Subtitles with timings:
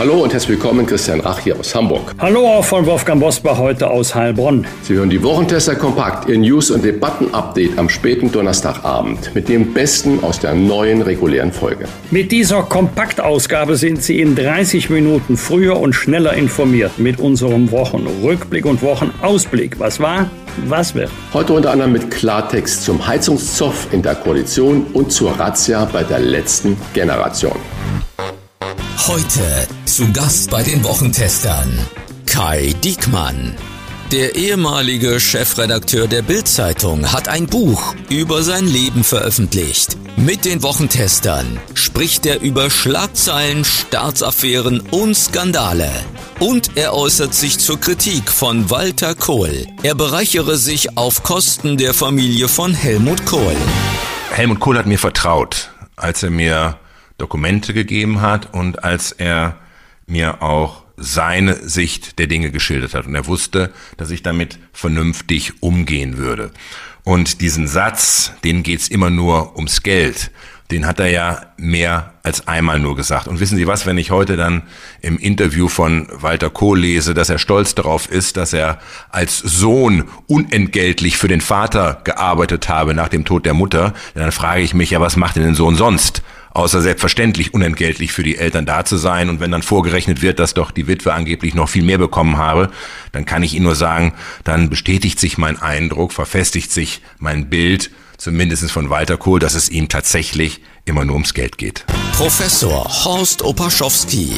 [0.00, 2.14] Hallo und herzlich willkommen, Christian Rach hier aus Hamburg.
[2.18, 4.66] Hallo auch von Wolfgang Bosbach heute aus Heilbronn.
[4.80, 10.24] Sie hören die Wochentester Kompakt, Ihr News- und Debatten-Update am späten Donnerstagabend mit dem Besten
[10.24, 11.84] aus der neuen regulären Folge.
[12.10, 18.64] Mit dieser Kompaktausgabe sind Sie in 30 Minuten früher und schneller informiert mit unserem Wochenrückblick
[18.64, 19.78] und Wochenausblick.
[19.80, 20.30] Was war?
[20.64, 21.10] Was wird?
[21.34, 26.20] Heute unter anderem mit Klartext zum Heizungszoff in der Koalition und zur Razzia bei der
[26.20, 27.58] letzten Generation.
[29.06, 31.86] Heute zu Gast bei den Wochentestern
[32.26, 33.56] Kai Diekmann.
[34.12, 39.96] Der ehemalige Chefredakteur der Bild-Zeitung hat ein Buch über sein Leben veröffentlicht.
[40.16, 45.90] Mit den Wochentestern spricht er über Schlagzeilen, Staatsaffären und Skandale.
[46.38, 49.66] Und er äußert sich zur Kritik von Walter Kohl.
[49.82, 53.56] Er bereichere sich auf Kosten der Familie von Helmut Kohl.
[54.30, 56.79] Helmut Kohl hat mir vertraut, als er mir
[57.20, 59.56] Dokumente gegeben hat und als er
[60.06, 63.06] mir auch seine Sicht der Dinge geschildert hat.
[63.06, 66.50] Und er wusste, dass ich damit vernünftig umgehen würde.
[67.04, 70.30] Und diesen Satz, den geht's immer nur ums Geld,
[70.70, 73.26] den hat er ja mehr als einmal nur gesagt.
[73.26, 74.62] Und wissen Sie was, wenn ich heute dann
[75.00, 80.04] im Interview von Walter Kohl lese, dass er stolz darauf ist, dass er als Sohn
[80.26, 84.90] unentgeltlich für den Vater gearbeitet habe nach dem Tod der Mutter, dann frage ich mich
[84.90, 86.22] ja, was macht denn den Sohn sonst?
[86.50, 89.28] Außer selbstverständlich unentgeltlich für die Eltern da zu sein.
[89.28, 92.70] Und wenn dann vorgerechnet wird, dass doch die Witwe angeblich noch viel mehr bekommen habe,
[93.12, 97.90] dann kann ich Ihnen nur sagen, dann bestätigt sich mein Eindruck, verfestigt sich mein Bild,
[98.16, 101.84] zumindest von Walter Kohl, dass es ihm tatsächlich immer nur ums Geld geht.
[102.12, 104.34] Professor Horst Opaschowski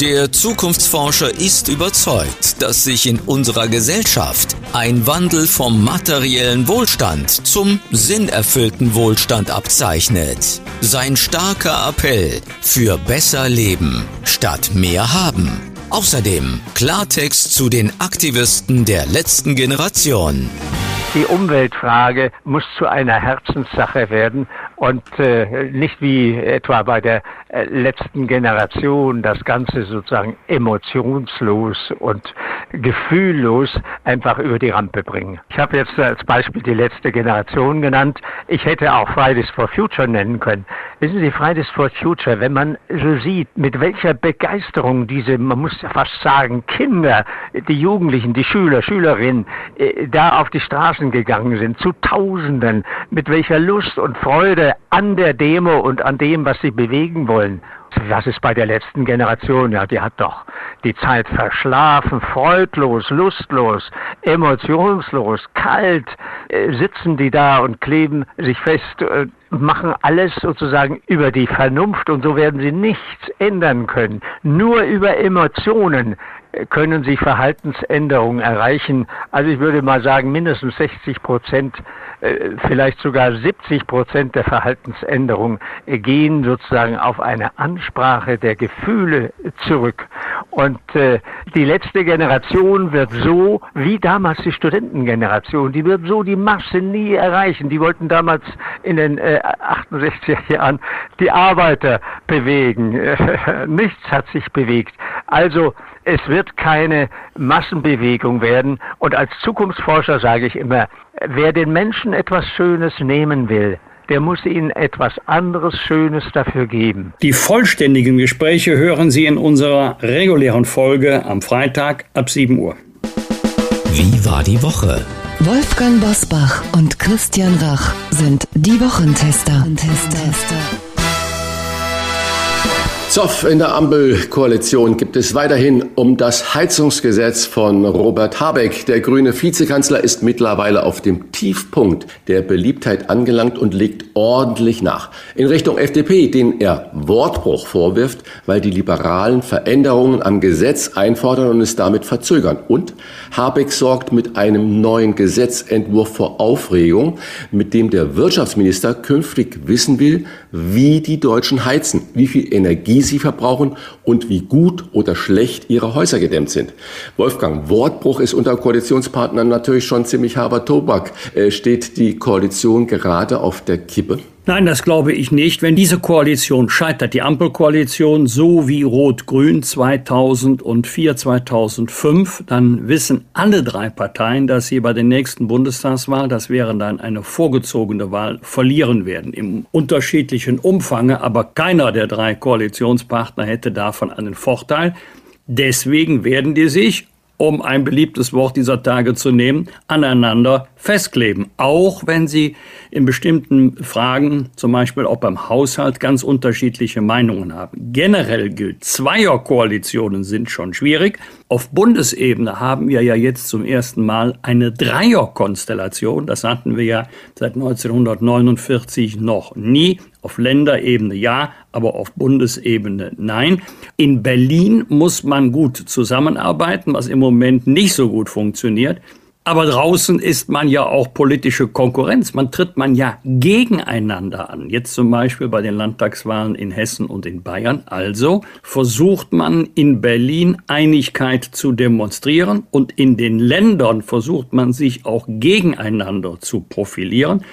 [0.00, 7.78] der Zukunftsforscher ist überzeugt, dass sich in unserer Gesellschaft ein Wandel vom materiellen Wohlstand zum
[7.92, 10.60] sinnerfüllten Wohlstand abzeichnet.
[10.80, 15.60] Sein starker Appell für besser Leben statt mehr haben.
[15.90, 20.50] Außerdem Klartext zu den Aktivisten der letzten Generation.
[21.14, 27.64] Die Umweltfrage muss zu einer Herzenssache werden und äh, nicht wie etwa bei der äh,
[27.64, 32.34] letzten Generation das Ganze sozusagen emotionslos und
[32.72, 33.70] gefühllos
[34.04, 35.40] einfach über die Rampe bringen.
[35.50, 38.20] Ich habe jetzt als Beispiel die letzte Generation genannt.
[38.48, 40.64] Ich hätte auch Fridays for Future nennen können.
[41.00, 45.80] Wissen Sie, Fridays for Future, wenn man so sieht, mit welcher Begeisterung diese, man muss
[45.82, 47.24] ja fast sagen, Kinder,
[47.68, 49.46] die Jugendlichen, die Schüler, Schülerinnen,
[49.76, 55.16] äh, da auf die Straßen gegangen sind, zu Tausenden, mit welcher Lust und Freude an
[55.16, 57.60] der Demo und an dem, was sie bewegen wollen.
[58.08, 59.70] Was ist bei der letzten Generation?
[59.72, 60.44] Ja, die hat doch
[60.82, 63.88] die Zeit verschlafen, freudlos, lustlos,
[64.22, 66.06] emotionslos, kalt,
[66.48, 72.10] äh, sitzen die da und kleben sich fest, äh, machen alles sozusagen über die Vernunft
[72.10, 74.20] und so werden sie nichts ändern können.
[74.42, 76.16] Nur über Emotionen
[76.70, 79.06] können sie Verhaltensänderungen erreichen.
[79.30, 81.82] Also ich würde mal sagen, mindestens 60 Prozent, äh,
[82.66, 89.32] vielleicht sogar 70 Prozent der Verhaltensänderungen gehen sozusagen auf eine Ansprache der Gefühle
[89.66, 90.06] zurück.
[90.50, 91.20] Und äh,
[91.54, 97.14] die letzte Generation wird so, wie damals die Studentengeneration, die wird so die Masse nie
[97.14, 97.68] erreichen.
[97.68, 98.44] Die wollten damals
[98.82, 99.40] in den äh,
[99.90, 100.80] 68er Jahren
[101.20, 102.90] die Arbeiter bewegen.
[103.66, 104.94] Nichts hat sich bewegt.
[105.26, 108.78] Also es wird keine Massenbewegung werden.
[108.98, 110.88] Und als Zukunftsforscher sage ich immer,
[111.26, 113.78] wer den Menschen etwas Schönes nehmen will,
[114.08, 117.14] der muss ihnen etwas anderes Schönes dafür geben.
[117.22, 122.76] Die vollständigen Gespräche hören Sie in unserer regulären Folge am Freitag ab 7 Uhr.
[123.92, 125.04] Wie war die Woche?
[125.40, 129.64] Wolfgang Bosbach und Christian Rach sind die Wochentester.
[133.14, 138.86] Zoff in der Ampelkoalition gibt es weiterhin um das Heizungsgesetz von Robert Habeck.
[138.86, 145.12] Der grüne Vizekanzler ist mittlerweile auf dem Tiefpunkt der Beliebtheit angelangt und legt ordentlich nach.
[145.36, 151.60] In Richtung FDP, den er Wortbruch vorwirft, weil die Liberalen Veränderungen am Gesetz einfordern und
[151.60, 152.58] es damit verzögern.
[152.66, 152.94] Und
[153.36, 157.18] Habeck sorgt mit einem neuen Gesetzentwurf vor Aufregung,
[157.50, 163.18] mit dem der Wirtschaftsminister künftig wissen will, wie die Deutschen heizen, wie viel Energie sie
[163.18, 166.74] verbrauchen und wie gut oder schlecht ihre Häuser gedämmt sind.
[167.16, 171.12] Wolfgang, Wortbruch ist unter Koalitionspartnern natürlich schon ziemlich harter Tobak.
[171.34, 174.18] Äh, steht die Koalition gerade auf der Kippe?
[174.46, 175.62] Nein, das glaube ich nicht.
[175.62, 183.88] Wenn diese Koalition scheitert, die Ampelkoalition, so wie Rot-Grün 2004, 2005, dann wissen alle drei
[183.88, 189.32] Parteien, dass sie bei der nächsten Bundestagswahl, das wäre dann eine vorgezogene Wahl, verlieren werden.
[189.32, 194.94] Im unterschiedlichen Umfange, aber keiner der drei Koalitionspartner hätte davon einen Vorteil.
[195.46, 201.50] Deswegen werden die sich um ein beliebtes Wort dieser Tage zu nehmen, aneinander festkleben.
[201.56, 202.56] Auch wenn sie
[202.90, 207.92] in bestimmten Fragen, zum Beispiel auch beim Haushalt, ganz unterschiedliche Meinungen haben.
[207.92, 211.18] Generell gilt, Zweierkoalitionen sind schon schwierig.
[211.48, 216.26] Auf Bundesebene haben wir ja jetzt zum ersten Mal eine Dreierkonstellation.
[216.26, 217.08] Das hatten wir ja
[217.38, 220.00] seit 1949 noch nie.
[220.24, 223.60] Auf Länderebene ja, aber auf Bundesebene nein.
[223.98, 229.02] In Berlin muss man gut zusammenarbeiten, was im Moment nicht so gut funktioniert.
[229.46, 232.32] Aber draußen ist man ja auch politische Konkurrenz.
[232.32, 234.70] Man tritt man ja gegeneinander an.
[234.70, 237.82] Jetzt zum Beispiel bei den Landtagswahlen in Hessen und in Bayern.
[237.84, 245.04] Also versucht man in Berlin Einigkeit zu demonstrieren und in den Ländern versucht man sich
[245.04, 247.44] auch gegeneinander zu profilieren.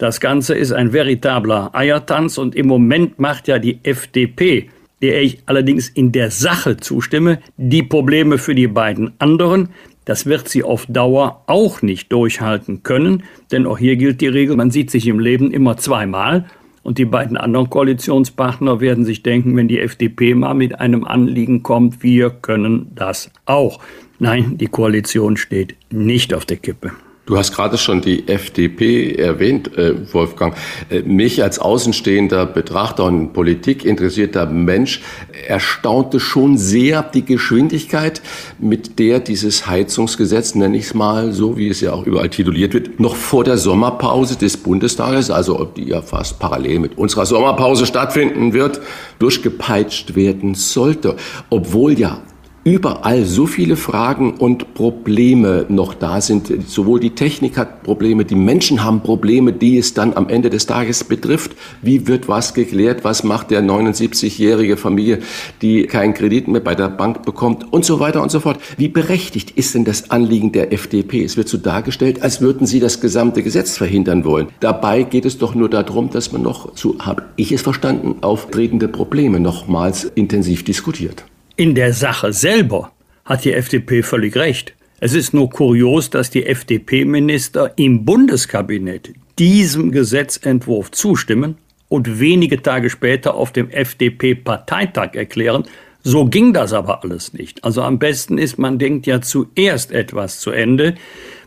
[0.00, 4.70] Das Ganze ist ein veritabler Eiertanz und im Moment macht ja die FDP,
[5.02, 9.68] der ich allerdings in der Sache zustimme, die Probleme für die beiden anderen.
[10.06, 14.56] Das wird sie auf Dauer auch nicht durchhalten können, denn auch hier gilt die Regel,
[14.56, 16.46] man sieht sich im Leben immer zweimal.
[16.82, 21.62] Und die beiden anderen Koalitionspartner werden sich denken, wenn die FDP mal mit einem Anliegen
[21.62, 23.80] kommt, wir können das auch.
[24.18, 26.90] Nein, die Koalition steht nicht auf der Kippe.
[27.30, 30.52] Du hast gerade schon die FDP erwähnt, äh, Wolfgang.
[30.90, 35.00] Äh, mich als außenstehender Betrachter und politikinteressierter Mensch
[35.46, 38.20] erstaunte schon sehr die Geschwindigkeit,
[38.58, 42.74] mit der dieses Heizungsgesetz, nenne ich es mal so, wie es ja auch überall tituliert
[42.74, 47.86] wird, noch vor der Sommerpause des Bundestages, also die ja fast parallel mit unserer Sommerpause
[47.86, 48.80] stattfinden wird,
[49.20, 51.14] durchgepeitscht werden sollte.
[51.48, 52.22] Obwohl ja
[52.64, 56.68] überall so viele Fragen und Probleme noch da sind.
[56.68, 60.66] Sowohl die Technik hat Probleme, die Menschen haben Probleme, die es dann am Ende des
[60.66, 61.52] Tages betrifft.
[61.80, 63.02] Wie wird was geklärt?
[63.02, 65.20] Was macht der 79-jährige Familie,
[65.62, 68.60] die keinen Kredit mehr bei der Bank bekommt und so weiter und so fort?
[68.76, 71.24] Wie berechtigt ist denn das Anliegen der FDP?
[71.24, 74.48] Es wird so dargestellt, als würden sie das gesamte Gesetz verhindern wollen.
[74.60, 78.88] Dabei geht es doch nur darum, dass man noch, so habe ich es verstanden, auftretende
[78.88, 81.24] Probleme nochmals intensiv diskutiert.
[81.60, 82.90] In der Sache selber
[83.26, 84.72] hat die FDP völlig recht.
[84.98, 91.58] Es ist nur kurios, dass die FDP-Minister im Bundeskabinett diesem Gesetzentwurf zustimmen
[91.90, 95.64] und wenige Tage später auf dem FDP-Parteitag erklären,
[96.02, 97.62] so ging das aber alles nicht.
[97.62, 100.94] Also am besten ist, man denkt ja zuerst etwas zu Ende,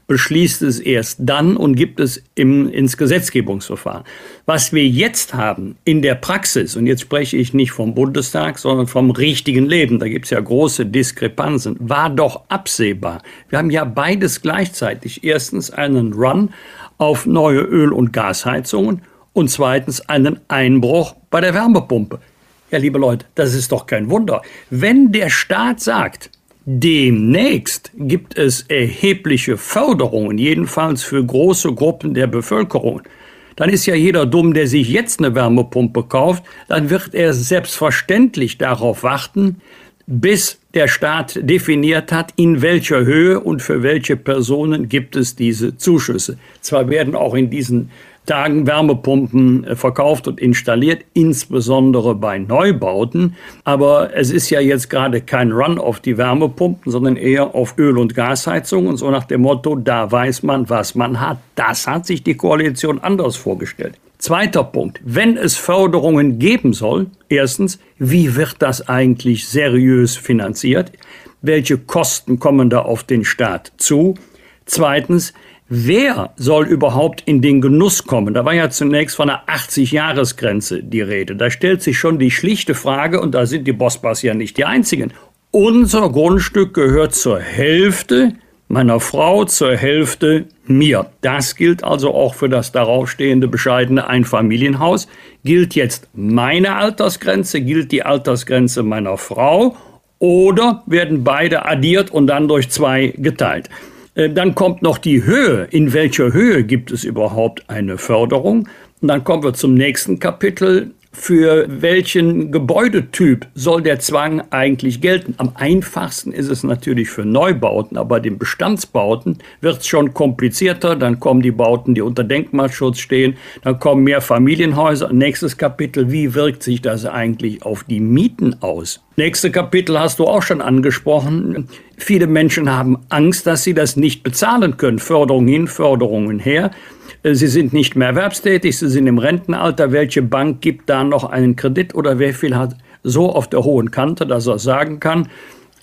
[0.08, 4.04] beschließt es erst dann und gibt es im, ins Gesetzgebungsverfahren.
[4.46, 8.88] Was wir jetzt haben in der Praxis, und jetzt spreche ich nicht vom Bundestag, sondern
[8.88, 13.22] vom richtigen Leben, da gibt es ja große Diskrepanzen, war doch absehbar.
[13.50, 15.24] Wir haben ja beides gleichzeitig.
[15.24, 16.50] Erstens einen Run
[16.98, 19.02] auf neue Öl- und Gasheizungen
[19.34, 22.20] und zweitens einen Einbruch bei der Wärmepumpe.
[22.72, 24.42] Ja, liebe Leute, das ist doch kein Wunder.
[24.70, 26.32] Wenn der Staat sagt,
[26.66, 33.02] Demnächst gibt es erhebliche Förderungen, jedenfalls für große Gruppen der Bevölkerung.
[33.58, 38.58] Dann ist ja jeder dumm, der sich jetzt eine Wärmepumpe kauft, dann wird er selbstverständlich
[38.58, 39.58] darauf warten,
[40.06, 45.78] bis der Staat definiert hat, in welcher Höhe und für welche Personen gibt es diese
[45.78, 46.38] Zuschüsse.
[46.62, 47.92] Zwar werden auch in diesen
[48.26, 53.36] Tagen Wärmepumpen äh, verkauft und installiert, insbesondere bei Neubauten.
[53.64, 57.98] Aber es ist ja jetzt gerade kein Run auf die Wärmepumpen, sondern eher auf Öl-
[57.98, 61.40] und Gasheizung und so nach dem Motto, da weiß man, was man hat.
[61.56, 63.96] Das hat sich die Koalition anders vorgestellt.
[64.18, 65.02] Zweiter Punkt.
[65.04, 70.94] Wenn es Förderungen geben soll, erstens, wie wird das eigentlich seriös finanziert?
[71.42, 74.16] Welche Kosten kommen da auf den Staat zu?
[74.66, 75.34] Zweitens,
[75.70, 78.34] Wer soll überhaupt in den Genuss kommen?
[78.34, 81.36] Da war ja zunächst von einer 80-Jahres-Grenze die Rede.
[81.36, 84.66] Da stellt sich schon die schlichte Frage, und da sind die Bossbars ja nicht die
[84.66, 85.14] einzigen.
[85.52, 88.34] Unser Grundstück gehört zur Hälfte
[88.68, 91.06] meiner Frau, zur Hälfte mir.
[91.22, 95.08] Das gilt also auch für das daraufstehende bescheidene Einfamilienhaus.
[95.46, 99.78] Gilt jetzt meine Altersgrenze, gilt die Altersgrenze meiner Frau
[100.20, 103.70] oder werden beide addiert und dann durch zwei geteilt?
[104.16, 105.68] Äh, dann kommt noch die Höhe.
[105.72, 108.68] In welcher Höhe gibt es überhaupt eine Förderung?
[109.02, 110.92] Und dann kommen wir zum nächsten Kapitel.
[111.16, 115.36] Für welchen Gebäudetyp soll der Zwang eigentlich gelten?
[115.38, 120.96] Am einfachsten ist es natürlich für Neubauten, aber den Bestandsbauten wird es schon komplizierter.
[120.96, 125.14] Dann kommen die Bauten, die unter Denkmalschutz stehen, dann kommen mehr Familienhäuser.
[125.14, 129.04] Nächstes Kapitel, wie wirkt sich das eigentlich auf die Mieten aus?
[129.16, 131.70] Nächste Kapitel hast du auch schon angesprochen.
[131.98, 134.98] Viele Menschen haben Angst, dass sie das nicht bezahlen können.
[134.98, 136.72] Förderung hin, Förderungen her.
[137.26, 139.94] Sie sind nicht mehr erwerbstätig, Sie sind im Rentenalter.
[139.94, 143.92] Welche Bank gibt da noch einen Kredit oder wer viel hat so auf der hohen
[143.92, 145.30] Kante, dass er sagen kann,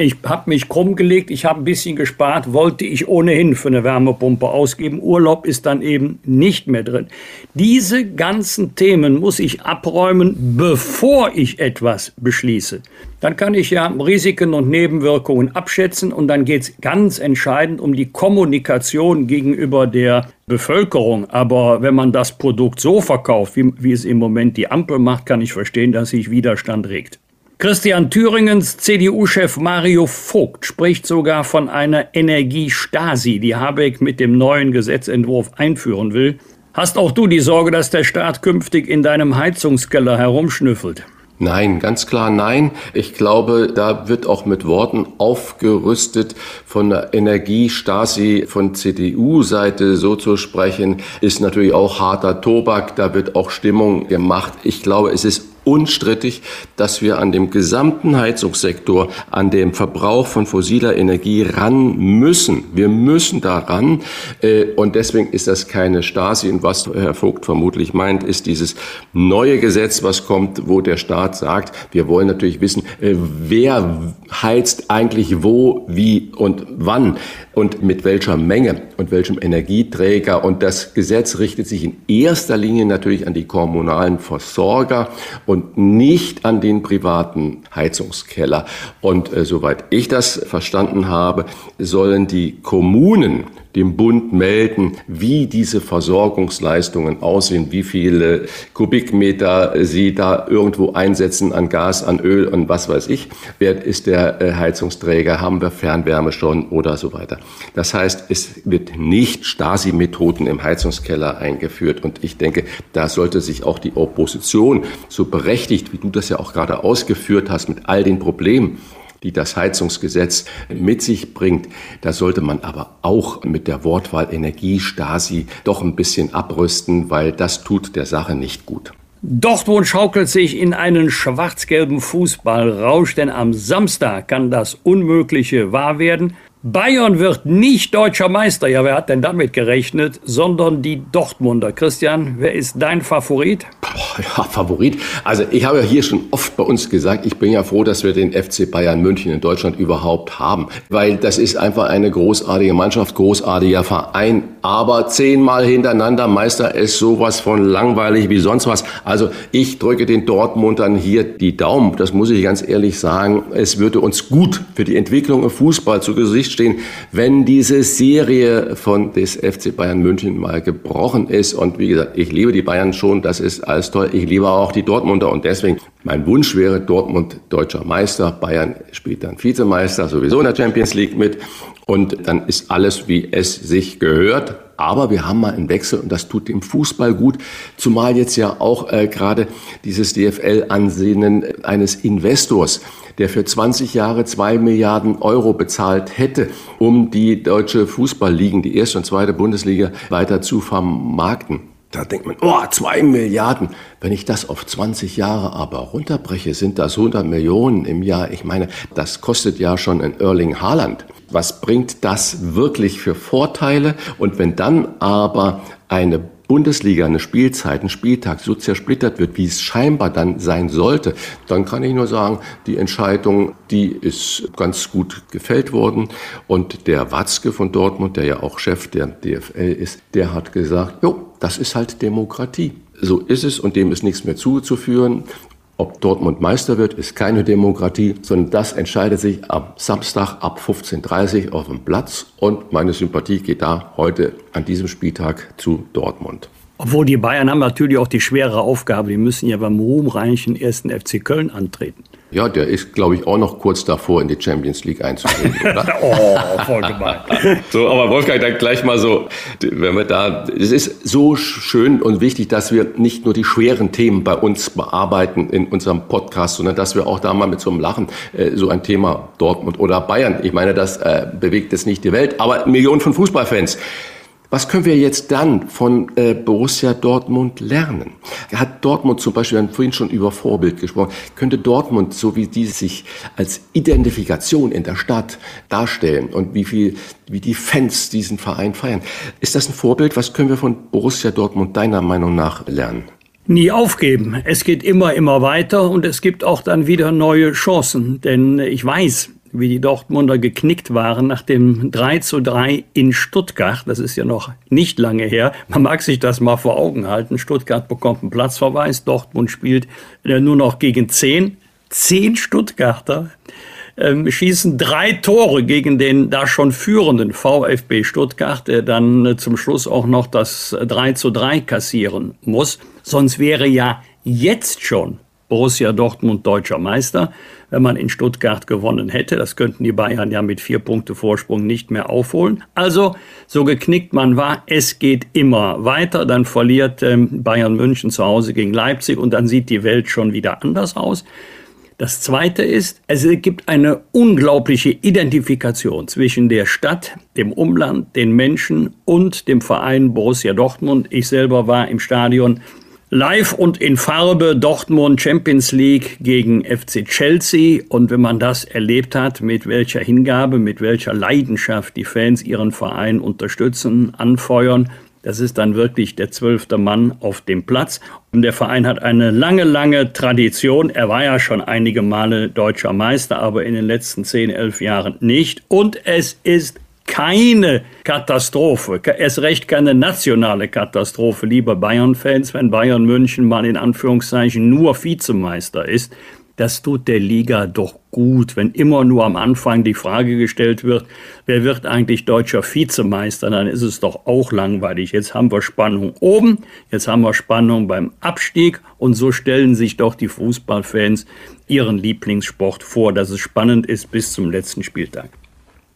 [0.01, 3.85] ich habe mich krumm gelegt, ich habe ein bisschen gespart, wollte ich ohnehin für eine
[3.85, 5.01] Wärmepumpe ausgeben.
[5.03, 7.07] Urlaub ist dann eben nicht mehr drin.
[7.55, 12.83] Diese ganzen Themen muss ich abräumen, bevor ich etwas beschließe.
[13.21, 17.95] Dann kann ich ja Risiken und Nebenwirkungen abschätzen und dann geht es ganz entscheidend um
[17.95, 21.29] die Kommunikation gegenüber der Bevölkerung.
[21.29, 25.27] Aber wenn man das Produkt so verkauft, wie, wie es im Moment die Ampel macht,
[25.27, 27.19] kann ich verstehen, dass sich Widerstand regt.
[27.61, 34.73] Christian Thüringens CDU-Chef Mario Vogt spricht sogar von einer Energiestasi, die Habeck mit dem neuen
[34.73, 36.39] Gesetzentwurf einführen will.
[36.73, 41.05] Hast auch du die Sorge, dass der Staat künftig in deinem Heizungskeller herumschnüffelt?
[41.39, 42.71] Nein, ganz klar nein.
[42.95, 50.39] Ich glaube, da wird auch mit Worten aufgerüstet von der Energiestasi von CDU-Seite so zu
[50.39, 52.97] sprechen, ist natürlich auch harter Tobak.
[52.97, 54.55] Da wird auch Stimmung gemacht.
[54.65, 56.43] Ich glaube, es ist unstrittig,
[56.77, 62.65] dass wir an dem gesamten Heizungssektor, an dem Verbrauch von fossiler Energie ran müssen.
[62.75, 64.01] Wir müssen daran.
[64.41, 66.51] Äh, und deswegen ist das keine Stasi.
[66.51, 68.75] Und was Herr Vogt vermutlich meint, ist dieses
[69.13, 74.91] neue Gesetz, was kommt, wo der Staat sagt, wir wollen natürlich wissen, äh, wer heizt
[74.91, 77.19] eigentlich wo, wie und wann
[77.53, 80.45] und mit welcher Menge und welchem Energieträger.
[80.45, 85.09] Und das Gesetz richtet sich in erster Linie natürlich an die kommunalen Versorger
[85.51, 88.67] und nicht an den privaten Heizungskeller.
[89.01, 91.45] Und äh, soweit ich das verstanden habe,
[91.77, 100.47] sollen die Kommunen dem Bund melden, wie diese Versorgungsleistungen aussehen, wie viele Kubikmeter sie da
[100.49, 103.29] irgendwo einsetzen an Gas, an Öl und was weiß ich.
[103.59, 105.41] Wer ist der äh, Heizungsträger?
[105.41, 107.39] Haben wir Fernwärme schon oder so weiter?
[107.75, 113.63] Das heißt, es wird nicht Stasi-Methoden im Heizungskeller eingeführt und ich denke, da sollte sich
[113.63, 118.05] auch die Opposition so berechtigt, wie du das ja auch gerade ausgeführt hast, mit all
[118.05, 118.79] den Problemen,
[119.23, 121.69] die das Heizungsgesetz mit sich bringt.
[122.03, 127.65] Da sollte man aber auch mit der Wortwahl Energiestasi doch ein bisschen abrüsten, weil das
[127.65, 128.93] tut der Sache nicht gut.
[129.23, 136.35] Dortmund schaukelt sich in einen schwarz-gelben Fußballrausch, denn am Samstag kann das Unmögliche wahr werden.
[136.63, 138.69] Bayern wird nicht deutscher Meister.
[138.69, 140.21] Ja, wer hat denn damit gerechnet?
[140.25, 141.73] Sondern die Dortmunder.
[141.73, 143.67] Christian, wer ist dein Favorit?
[144.37, 144.99] Ja, Favorit.
[145.25, 148.05] Also ich habe ja hier schon oft bei uns gesagt, ich bin ja froh, dass
[148.05, 150.69] wir den FC Bayern München in Deutschland überhaupt haben.
[150.89, 154.43] Weil das ist einfach eine großartige Mannschaft, großartiger Verein.
[154.63, 158.85] Aber zehnmal hintereinander Meister ist sowas von langweilig wie sonst was.
[159.05, 161.97] Also ich drücke den Dortmundern hier die Daumen.
[161.97, 163.45] Das muss ich ganz ehrlich sagen.
[163.55, 166.81] Es würde uns gut für die Entwicklung im Fußball zu Gesicht stehen,
[167.13, 171.55] wenn diese Serie von des FC Bayern München mal gebrochen ist.
[171.55, 174.11] Und wie gesagt, ich liebe die Bayern schon, das ist alles toll.
[174.13, 179.25] Ich liebe auch die Dortmunder und deswegen mein Wunsch wäre Dortmund deutscher Meister, Bayern spielt
[179.25, 181.39] dann Vizemeister, sowieso in der Champions League mit
[181.87, 184.57] und dann ist alles, wie es sich gehört.
[184.77, 187.39] Aber wir haben mal einen Wechsel und das tut dem Fußball gut,
[187.79, 189.49] zumal jetzt ja auch äh, gerade
[189.85, 192.83] dieses DFL-Ansehen eines Investors
[193.19, 198.97] der für 20 Jahre zwei Milliarden Euro bezahlt hätte, um die deutsche Fußballligen, die erste
[198.97, 201.70] und zweite Bundesliga, weiter zu vermarkten.
[201.93, 203.71] Da denkt man, oh, zwei Milliarden.
[204.01, 208.31] Wenn ich das auf 20 Jahre aber runterbreche, sind das 100 Millionen im Jahr.
[208.31, 211.05] Ich meine, das kostet ja schon ein Erling Haaland.
[211.31, 213.97] Was bringt das wirklich für Vorteile?
[214.19, 216.21] Und wenn dann aber eine
[216.51, 221.15] Bundesliga eine Spielzeit, ein Spieltag so zersplittert wird, wie es scheinbar dann sein sollte,
[221.47, 226.09] dann kann ich nur sagen, die Entscheidung, die ist ganz gut gefällt worden.
[226.49, 231.05] Und der Watzke von Dortmund, der ja auch Chef der DFL ist, der hat gesagt,
[231.05, 232.73] jo, das ist halt Demokratie.
[233.01, 235.23] So ist es und dem ist nichts mehr zuzuführen.
[235.81, 241.47] Ob Dortmund Meister wird, ist keine Demokratie, sondern das entscheidet sich am Samstag ab 15.30
[241.47, 242.27] Uhr auf dem Platz.
[242.37, 246.51] Und meine Sympathie geht da heute an diesem Spieltag zu Dortmund.
[246.77, 250.91] Obwohl die Bayern haben natürlich auch die schwere Aufgabe, die müssen ja beim ruhmreichen ersten
[250.91, 252.05] FC Köln antreten.
[252.33, 255.87] Ja, der ist, glaube ich, auch noch kurz davor, in die Champions League einzutreten, oder?
[256.01, 257.19] oh, voll gemein.
[257.71, 259.29] so, aber Wolfgang, dann gleich mal so,
[259.61, 263.91] wenn wir da, es ist so schön und wichtig, dass wir nicht nur die schweren
[263.91, 267.71] Themen bei uns bearbeiten in unserem Podcast, sondern dass wir auch da mal mit so
[267.71, 271.87] einem Lachen äh, so ein Thema Dortmund oder Bayern, ich meine, das äh, bewegt jetzt
[271.87, 273.77] nicht die Welt, aber Millionen von Fußballfans.
[274.51, 278.15] Was können wir jetzt dann von äh, Borussia Dortmund lernen?
[278.53, 282.49] Hat Dortmund zum Beispiel, wir haben vorhin schon über Vorbild gesprochen, könnte Dortmund, so wie
[282.49, 283.05] die sich
[283.37, 285.39] als Identifikation in der Stadt
[285.69, 286.97] darstellen und wie viel,
[287.29, 289.03] wie die Fans diesen Verein feiern,
[289.39, 290.17] ist das ein Vorbild?
[290.17, 293.05] Was können wir von Borussia Dortmund deiner Meinung nach lernen?
[293.47, 294.43] Nie aufgeben.
[294.45, 298.21] Es geht immer, immer weiter und es gibt auch dann wieder neue Chancen.
[298.21, 303.83] Denn ich weiß, wie die Dortmunder geknickt waren nach dem 3 zu 3 in Stuttgart.
[303.87, 305.53] Das ist ja noch nicht lange her.
[305.69, 307.39] Man mag sich das mal vor Augen halten.
[307.39, 309.05] Stuttgart bekommt einen Platzverweis.
[309.05, 309.89] Dortmund spielt
[310.25, 311.57] äh, nur noch gegen 10.
[311.89, 313.31] 10 Stuttgarter
[313.97, 319.57] ähm, schießen drei Tore gegen den da schon führenden VfB Stuttgart, der dann äh, zum
[319.57, 322.79] Schluss auch noch das 3 zu 3 kassieren muss.
[323.03, 325.19] Sonst wäre ja jetzt schon
[325.51, 327.33] Borussia Dortmund deutscher Meister,
[327.69, 329.37] wenn man in Stuttgart gewonnen hätte.
[329.37, 332.65] Das könnten die Bayern ja mit vier Punkte Vorsprung nicht mehr aufholen.
[332.75, 333.17] Also,
[333.47, 336.25] so geknickt man war, es geht immer weiter.
[336.25, 340.33] Dann verliert ähm, Bayern München zu Hause gegen Leipzig und dann sieht die Welt schon
[340.33, 341.25] wieder anders aus.
[342.01, 348.95] Das Zweite ist, es gibt eine unglaubliche Identifikation zwischen der Stadt, dem Umland, den Menschen
[349.05, 351.09] und dem Verein Borussia Dortmund.
[351.11, 352.61] Ich selber war im Stadion
[353.13, 357.83] Live und in Farbe Dortmund Champions League gegen FC Chelsea.
[357.89, 362.71] Und wenn man das erlebt hat, mit welcher Hingabe, mit welcher Leidenschaft die Fans ihren
[362.71, 364.91] Verein unterstützen, anfeuern,
[365.23, 367.99] das ist dann wirklich der zwölfte Mann auf dem Platz.
[368.31, 370.89] Und der Verein hat eine lange, lange Tradition.
[370.89, 375.17] Er war ja schon einige Male deutscher Meister, aber in den letzten zehn, elf Jahren
[375.19, 375.65] nicht.
[375.67, 376.79] Und es ist
[377.11, 384.71] keine Katastrophe, erst recht keine nationale Katastrophe, liebe Bayern-Fans, wenn Bayern München mal in Anführungszeichen
[384.71, 386.17] nur Vizemeister ist.
[386.55, 391.05] Das tut der Liga doch gut, wenn immer nur am Anfang die Frage gestellt wird,
[391.47, 395.11] wer wird eigentlich deutscher Vizemeister, dann ist es doch auch langweilig.
[395.11, 396.59] Jetzt haben wir Spannung oben,
[396.93, 401.27] jetzt haben wir Spannung beim Abstieg und so stellen sich doch die Fußballfans
[401.67, 405.40] ihren Lieblingssport vor, dass es spannend ist bis zum letzten Spieltag.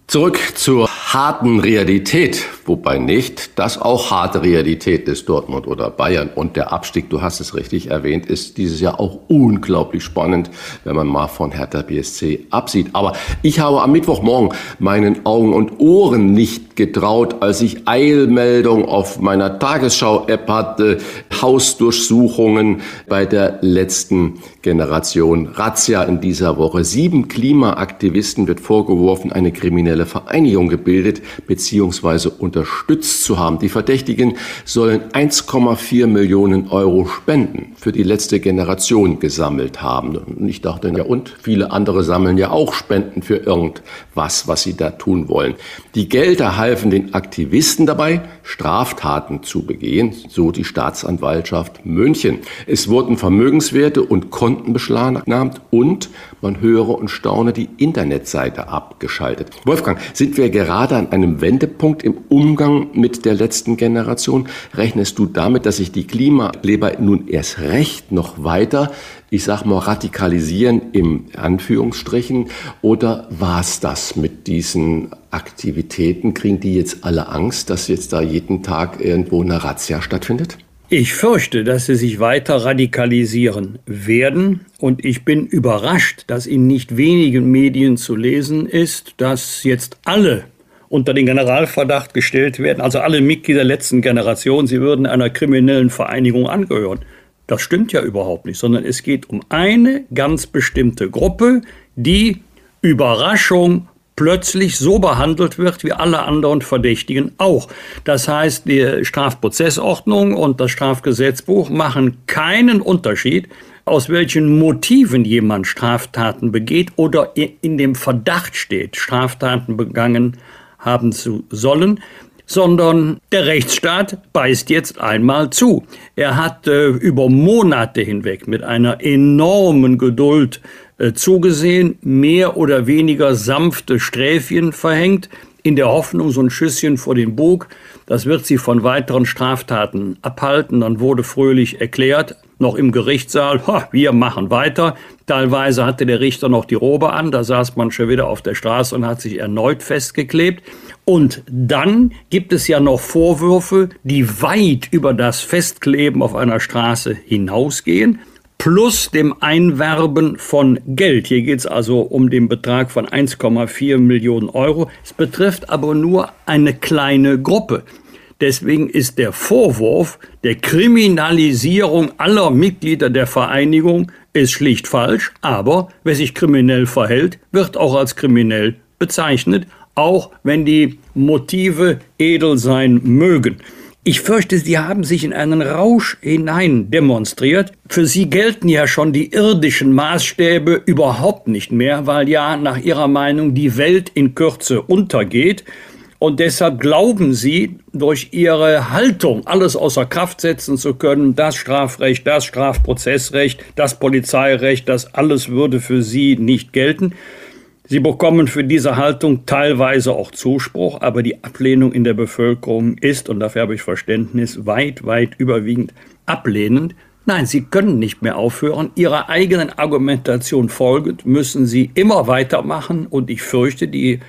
[0.07, 6.57] Zurück zur harten Realität, wobei nicht, dass auch harte Realität des Dortmund oder Bayern und
[6.57, 10.51] der Abstieg, du hast es richtig erwähnt, ist dieses Jahr auch unglaublich spannend,
[10.85, 12.89] wenn man mal von Hertha BSC absieht.
[12.93, 19.21] Aber ich habe am Mittwochmorgen meinen Augen und Ohren nicht getraut, als ich Eilmeldung auf
[19.21, 20.99] meiner Tagesschau-App hatte,
[21.41, 26.85] Hausdurchsuchungen bei der letzten Generation Razzia in dieser Woche.
[26.85, 32.29] Sieben Klimaaktivisten wird vorgeworfen, eine kriminelle Vereinigung gebildet bzw.
[32.39, 33.61] unterstützt zu haben.
[33.61, 40.17] Die Verdächtigen sollen 1,4 Millionen Euro Spenden für die letzte Generation gesammelt haben.
[40.17, 41.35] Und ich dachte, ja und?
[41.41, 45.55] Viele andere sammeln ja auch Spenden für irgendwas, was sie da tun wollen.
[45.95, 52.39] Die Gelder halfen den Aktivisten dabei, Straftaten zu begehen, so die Staatsanwaltschaft München.
[52.67, 59.51] Es wurden Vermögenswerte und Konten beschlagnahmt und man höre und staune die Internetseite abgeschaltet.
[59.85, 64.49] Wolfgang, sind wir gerade an einem Wendepunkt im Umgang mit der letzten Generation?
[64.75, 68.91] Rechnest du damit, dass sich die Klimaleber nun erst recht noch weiter
[69.31, 72.51] ich sag mal, radikalisieren im Anführungsstrichen?
[72.83, 76.35] Oder war es das mit diesen Aktivitäten?
[76.35, 80.59] Kriegen die jetzt alle Angst, dass jetzt da jeden Tag irgendwo eine Razzia stattfindet?
[80.91, 86.99] Ich fürchte, dass sie sich weiter radikalisieren werden und ich bin überrascht, dass in nicht
[86.99, 90.45] wenigen Medien zu lesen ist, dass jetzt alle
[90.91, 95.89] unter den Generalverdacht gestellt werden, also alle Mitglieder der letzten Generation, sie würden einer kriminellen
[95.89, 97.01] Vereinigung angehören.
[97.47, 101.63] Das stimmt ja überhaupt nicht, sondern es geht um eine ganz bestimmte Gruppe,
[101.97, 102.43] die
[102.83, 107.69] Überraschung plötzlich so behandelt wird wie alle anderen Verdächtigen auch.
[108.05, 113.49] Das heißt, die Strafprozessordnung und das Strafgesetzbuch machen keinen Unterschied,
[113.85, 120.39] aus welchen Motiven jemand Straftaten begeht oder in dem Verdacht steht, Straftaten begangen
[120.79, 122.01] haben zu sollen
[122.47, 125.85] sondern der Rechtsstaat beißt jetzt einmal zu.
[126.17, 130.61] Er hat äh, über Monate hinweg mit einer enormen Geduld
[131.13, 135.29] zugesehen, mehr oder weniger sanfte Sträfchen verhängt,
[135.65, 137.69] in der Hoffnung, so ein Schüsschen vor den Bug,
[138.07, 140.81] das wird sie von weiteren Straftaten abhalten.
[140.81, 144.95] Dann wurde fröhlich erklärt, noch im Gerichtssaal, ha, wir machen weiter.
[145.27, 148.55] Teilweise hatte der Richter noch die Robe an, da saß man schon wieder auf der
[148.55, 150.63] Straße und hat sich erneut festgeklebt.
[151.07, 157.15] Und dann gibt es ja noch Vorwürfe, die weit über das Festkleben auf einer Straße
[157.15, 158.21] hinausgehen
[158.59, 161.27] plus dem Einwerben von Geld.
[161.27, 164.91] Hier geht es also um den Betrag von 1,4 Millionen Euro.
[165.05, 167.83] Es betrifft aber nur eine kleine Gruppe.
[168.41, 176.17] Deswegen ist der Vorwurf der Kriminalisierung aller Mitglieder der Vereinigung ist schlicht falsch, aber wer
[176.17, 183.59] sich kriminell verhält, wird auch als kriminell bezeichnet, auch wenn die Motive edel sein mögen.
[184.07, 187.73] Ich fürchte, Sie haben sich in einen Rausch hinein demonstriert.
[187.89, 193.09] Für Sie gelten ja schon die irdischen Maßstäbe überhaupt nicht mehr, weil ja nach Ihrer
[193.09, 195.65] Meinung die Welt in Kürze untergeht.
[196.19, 202.27] Und deshalb glauben Sie, durch Ihre Haltung alles außer Kraft setzen zu können, das Strafrecht,
[202.27, 207.15] das Strafprozessrecht, das Polizeirecht, das alles würde für Sie nicht gelten.
[207.87, 213.29] Sie bekommen für diese Haltung teilweise auch Zuspruch, aber die Ablehnung in der Bevölkerung ist,
[213.29, 215.93] und dafür habe ich Verständnis, weit, weit überwiegend
[216.25, 216.95] ablehnend.
[217.27, 218.91] Nein, Sie können nicht mehr aufhören.
[218.95, 224.21] Ihrer eigenen Argumentation folgend müssen Sie immer weitermachen und ich fürchte, die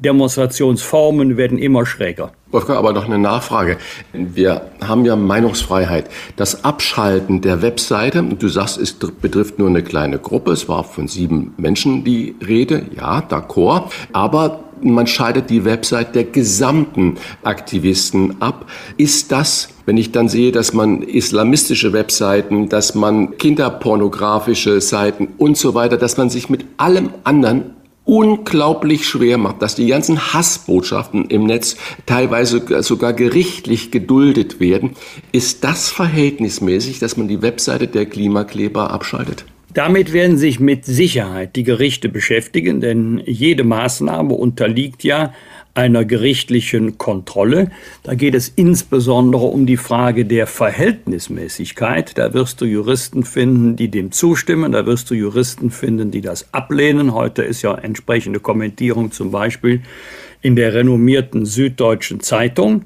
[0.00, 2.32] Demonstrationsformen werden immer schräger.
[2.50, 3.76] Wolfgang, aber noch eine Nachfrage.
[4.12, 6.08] Wir haben ja Meinungsfreiheit.
[6.36, 11.08] Das Abschalten der Webseite, du sagst, es betrifft nur eine kleine Gruppe, es war von
[11.08, 18.66] sieben Menschen die Rede, ja, d'accord, aber man schaltet die Website der gesamten Aktivisten ab.
[18.96, 25.56] Ist das, wenn ich dann sehe, dass man islamistische Webseiten, dass man kinderpornografische Seiten und
[25.56, 27.74] so weiter, dass man sich mit allem anderen
[28.08, 34.92] unglaublich schwer macht, dass die ganzen Hassbotschaften im Netz teilweise sogar gerichtlich geduldet werden.
[35.30, 39.44] Ist das verhältnismäßig, dass man die Webseite der Klimakleber abschaltet?
[39.74, 45.34] Damit werden sich mit Sicherheit die Gerichte beschäftigen, denn jede Maßnahme unterliegt ja
[45.78, 47.70] einer gerichtlichen Kontrolle.
[48.02, 52.18] Da geht es insbesondere um die Frage der Verhältnismäßigkeit.
[52.18, 54.72] Da wirst du Juristen finden, die dem zustimmen.
[54.72, 57.14] Da wirst du Juristen finden, die das ablehnen.
[57.14, 59.82] Heute ist ja entsprechende Kommentierung zum Beispiel
[60.42, 62.84] in der renommierten Süddeutschen Zeitung.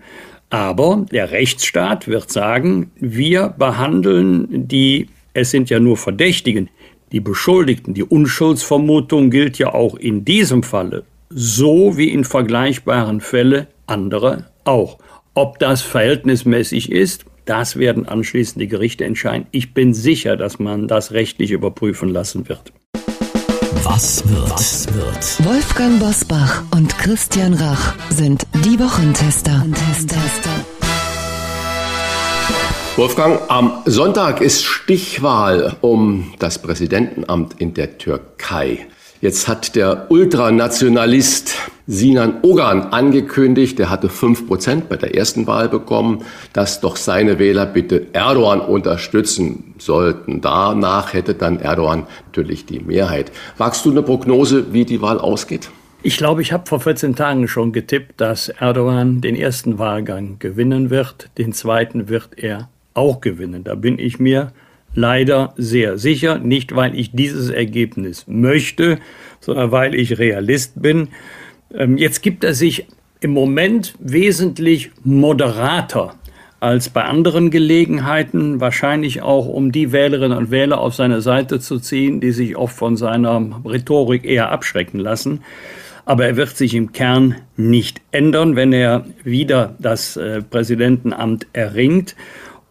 [0.50, 6.68] Aber der Rechtsstaat wird sagen, wir behandeln die, es sind ja nur Verdächtigen,
[7.10, 13.66] die Beschuldigten, die Unschuldsvermutung gilt ja auch in diesem Falle so wie in vergleichbaren Fällen
[13.86, 14.98] andere auch.
[15.34, 19.46] Ob das verhältnismäßig ist, das werden anschließend die Gerichte entscheiden.
[19.50, 22.72] Ich bin sicher, dass man das rechtlich überprüfen lassen wird.
[23.84, 24.50] Was wird?
[24.50, 25.44] Was wird?
[25.44, 29.66] Wolfgang Bosbach und Christian Rach sind die Wochentester.
[32.96, 38.86] Wolfgang, am Sonntag ist Stichwahl um das Präsidentenamt in der Türkei.
[39.22, 41.56] Jetzt hat der Ultranationalist
[41.86, 47.38] Sinan Ogan angekündigt, der hatte fünf Prozent bei der ersten Wahl bekommen, dass doch seine
[47.38, 50.40] Wähler bitte Erdogan unterstützen sollten.
[50.40, 53.30] Danach hätte dann Erdogan natürlich die Mehrheit.
[53.58, 55.70] Wagst du eine Prognose, wie die Wahl ausgeht?
[56.02, 60.90] Ich glaube, ich habe vor 14 Tagen schon getippt, dass Erdogan den ersten Wahlgang gewinnen
[60.90, 61.30] wird.
[61.38, 63.62] Den zweiten wird er auch gewinnen.
[63.62, 64.50] Da bin ich mir
[64.94, 68.98] leider sehr sicher, nicht weil ich dieses Ergebnis möchte,
[69.40, 71.08] sondern weil ich Realist bin.
[71.74, 72.86] Ähm, jetzt gibt er sich
[73.20, 76.14] im Moment wesentlich moderater
[76.62, 81.80] als bei anderen Gelegenheiten, wahrscheinlich auch um die Wählerinnen und Wähler auf seine Seite zu
[81.80, 85.40] ziehen, die sich oft von seiner Rhetorik eher abschrecken lassen.
[86.04, 92.14] Aber er wird sich im Kern nicht ändern, wenn er wieder das äh, Präsidentenamt erringt.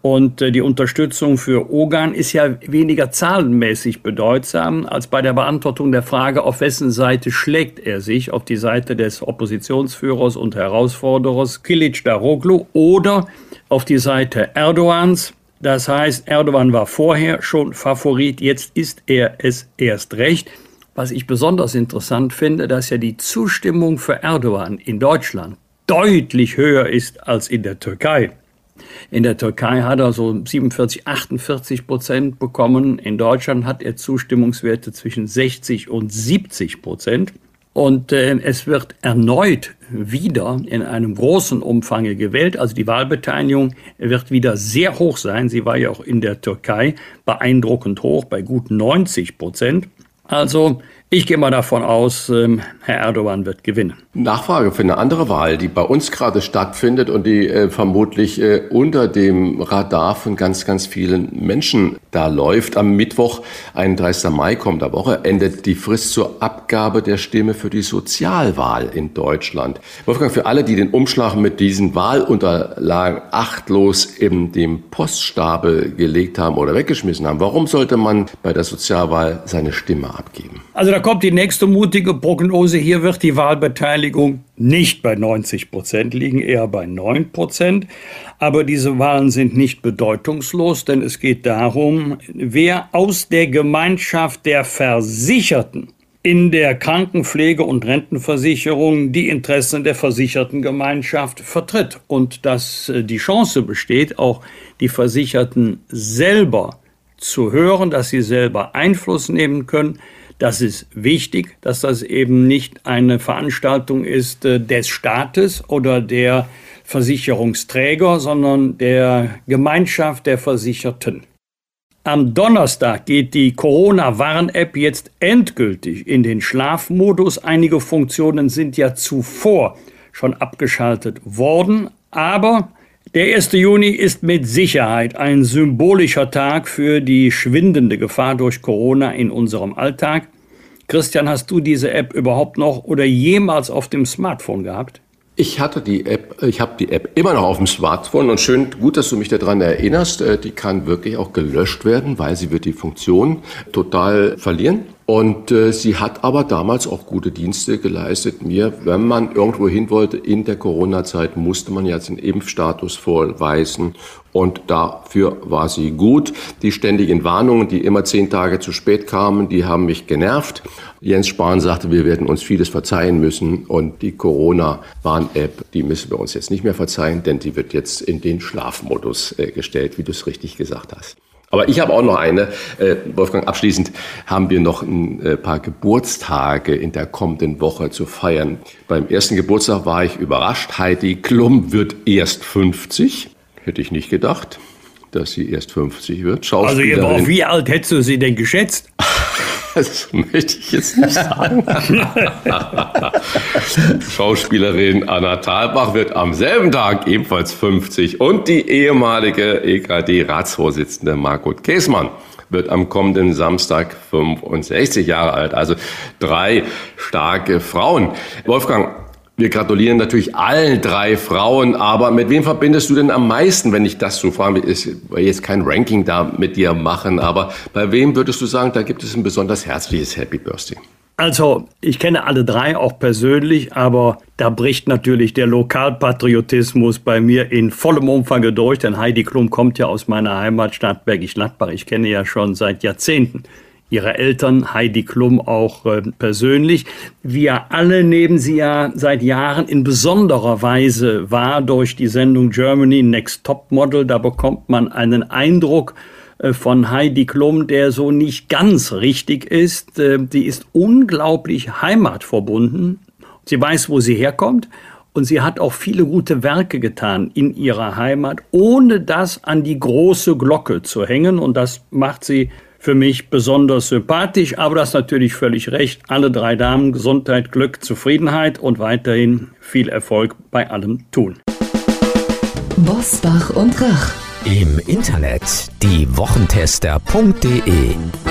[0.01, 5.91] Und äh, die Unterstützung für Ogan ist ja weniger zahlenmäßig bedeutsam als bei der Beantwortung
[5.91, 11.61] der Frage, auf wessen Seite schlägt er sich, auf die Seite des Oppositionsführers und Herausforderers
[11.61, 13.27] Kilic Daroglu oder
[13.69, 15.33] auf die Seite Erdogans.
[15.59, 20.49] Das heißt, Erdogan war vorher schon Favorit, jetzt ist er es erst recht.
[20.95, 26.87] Was ich besonders interessant finde, dass ja die Zustimmung für Erdogan in Deutschland deutlich höher
[26.87, 28.31] ist als in der Türkei.
[29.09, 32.99] In der Türkei hat er so 47, 48 Prozent bekommen.
[32.99, 37.33] In Deutschland hat er Zustimmungswerte zwischen 60 und 70 Prozent.
[37.73, 42.57] Und äh, es wird erneut wieder in einem großen Umfang gewählt.
[42.57, 45.47] Also die Wahlbeteiligung wird wieder sehr hoch sein.
[45.47, 49.87] Sie war ja auch in der Türkei beeindruckend hoch, bei gut 90 Prozent.
[50.25, 50.81] Also
[51.13, 53.95] Ich gehe mal davon aus, ähm, Herr Erdogan wird gewinnen.
[54.13, 58.61] Nachfrage für eine andere Wahl, die bei uns gerade stattfindet und die äh, vermutlich äh,
[58.69, 62.77] unter dem Radar von ganz, ganz vielen Menschen da läuft.
[62.77, 63.41] Am Mittwoch,
[63.73, 64.31] 31.
[64.31, 69.81] Mai kommender Woche, endet die Frist zur Abgabe der Stimme für die Sozialwahl in Deutschland.
[70.05, 76.55] Wolfgang, für alle, die den Umschlag mit diesen Wahlunterlagen achtlos in dem Poststapel gelegt haben
[76.55, 80.61] oder weggeschmissen haben, warum sollte man bei der Sozialwahl seine Stimme abgeben?
[80.73, 82.77] Also kommt die nächste mutige Prognose.
[82.77, 87.87] Hier wird die Wahlbeteiligung nicht bei 90 Prozent liegen, eher bei 9 Prozent.
[88.39, 94.63] Aber diese Wahlen sind nicht bedeutungslos, denn es geht darum, wer aus der Gemeinschaft der
[94.63, 95.89] Versicherten
[96.23, 103.17] in der Krankenpflege- und Rentenversicherung die Interessen der versicherten Gemeinschaft vertritt und dass äh, die
[103.17, 104.41] Chance besteht, auch
[104.79, 106.79] die Versicherten selber
[107.17, 109.99] zu hören, dass sie selber Einfluss nehmen können,
[110.41, 116.47] das ist wichtig, dass das eben nicht eine Veranstaltung ist äh, des Staates oder der
[116.83, 121.23] Versicherungsträger, sondern der Gemeinschaft der Versicherten.
[122.03, 127.37] Am Donnerstag geht die Corona-Warn-App jetzt endgültig in den Schlafmodus.
[127.37, 129.77] Einige Funktionen sind ja zuvor
[130.11, 132.69] schon abgeschaltet worden, aber
[133.13, 133.51] der 1.
[133.51, 139.73] Juni ist mit Sicherheit ein symbolischer Tag für die schwindende Gefahr durch Corona in unserem
[139.73, 140.29] Alltag.
[140.87, 145.01] Christian, hast du diese App überhaupt noch oder jemals auf dem Smartphone gehabt?
[145.35, 148.69] Ich hatte die App, ich habe die App immer noch auf dem Smartphone und schön
[148.79, 150.21] gut, dass du mich daran erinnerst.
[150.21, 153.39] Äh, die kann wirklich auch gelöscht werden, weil sie wird die Funktion
[153.71, 154.85] total verlieren.
[155.11, 158.71] Und äh, sie hat aber damals auch gute Dienste geleistet mir.
[158.85, 163.95] Wenn man irgendwo hin wollte in der Corona-Zeit, musste man jetzt den Impfstatus vorweisen.
[164.31, 166.31] Und dafür war sie gut.
[166.61, 170.63] Die ständigen Warnungen, die immer zehn Tage zu spät kamen, die haben mich genervt.
[171.01, 173.65] Jens Spahn sagte, wir werden uns vieles verzeihen müssen.
[173.65, 177.99] Und die Corona-Warn-App, die müssen wir uns jetzt nicht mehr verzeihen, denn die wird jetzt
[177.99, 181.17] in den Schlafmodus äh, gestellt, wie du es richtig gesagt hast.
[181.51, 182.47] Aber ich habe auch noch eine.
[182.79, 183.91] Äh, Wolfgang, abschließend
[184.25, 188.57] haben wir noch ein äh, paar Geburtstage in der kommenden Woche zu feiern.
[188.87, 190.77] Beim ersten Geburtstag war ich überrascht.
[190.77, 193.29] Heidi Klum wird erst 50.
[193.63, 194.59] Hätte ich nicht gedacht,
[195.11, 196.51] dass sie erst 50 wird.
[196.53, 198.89] Also, wie alt hättest du sie denn geschätzt?
[199.75, 201.65] Das möchte ich jetzt nicht sagen.
[204.09, 212.09] Schauspielerin Anna Thalbach wird am selben Tag ebenfalls 50 und die ehemalige EKD-Ratsvorsitzende Margot Käßmann
[212.49, 215.53] wird am kommenden Samstag 65 Jahre alt.
[215.53, 215.75] Also
[216.19, 216.63] drei
[216.97, 218.09] starke Frauen.
[218.45, 218.89] Wolfgang,
[219.37, 223.85] wir gratulieren natürlich allen drei Frauen, aber mit wem verbindest du denn am meisten, wenn
[223.85, 224.61] ich das so frage?
[224.61, 228.71] Ich will jetzt kein Ranking da mit dir machen, aber bei wem würdest du sagen,
[228.73, 230.77] da gibt es ein besonders herzliches Happy Birthday?
[231.17, 237.51] Also, ich kenne alle drei auch persönlich, aber da bricht natürlich der Lokalpatriotismus bei mir
[237.51, 241.67] in vollem Umfang durch, denn Heidi Klum kommt ja aus meiner Heimatstadt Bergisch Gladbach.
[241.67, 243.43] Ich kenne ja schon seit Jahrzehnten
[243.91, 246.85] ihre Eltern, Heidi Klum auch äh, persönlich.
[247.21, 253.03] Wir alle nehmen sie ja seit Jahren in besonderer Weise wahr durch die Sendung Germany
[253.03, 254.05] Next Top Model.
[254.05, 255.93] Da bekommt man einen Eindruck
[256.39, 259.99] äh, von Heidi Klum, der so nicht ganz richtig ist.
[259.99, 262.99] Äh, sie ist unglaublich heimatverbunden.
[263.45, 264.69] Sie weiß, wo sie herkommt.
[265.13, 269.77] Und sie hat auch viele gute Werke getan in ihrer Heimat, ohne das an die
[269.77, 271.37] große Glocke zu hängen.
[271.37, 272.49] Und das macht sie
[272.81, 276.01] für mich besonders sympathisch, aber das natürlich völlig recht.
[276.07, 281.37] Alle drei Damen Gesundheit, Glück, Zufriedenheit und weiterhin viel Erfolg bei allem tun.
[282.77, 284.13] Bosbach und Rach.
[284.45, 288.30] Im Internet diewochentester.de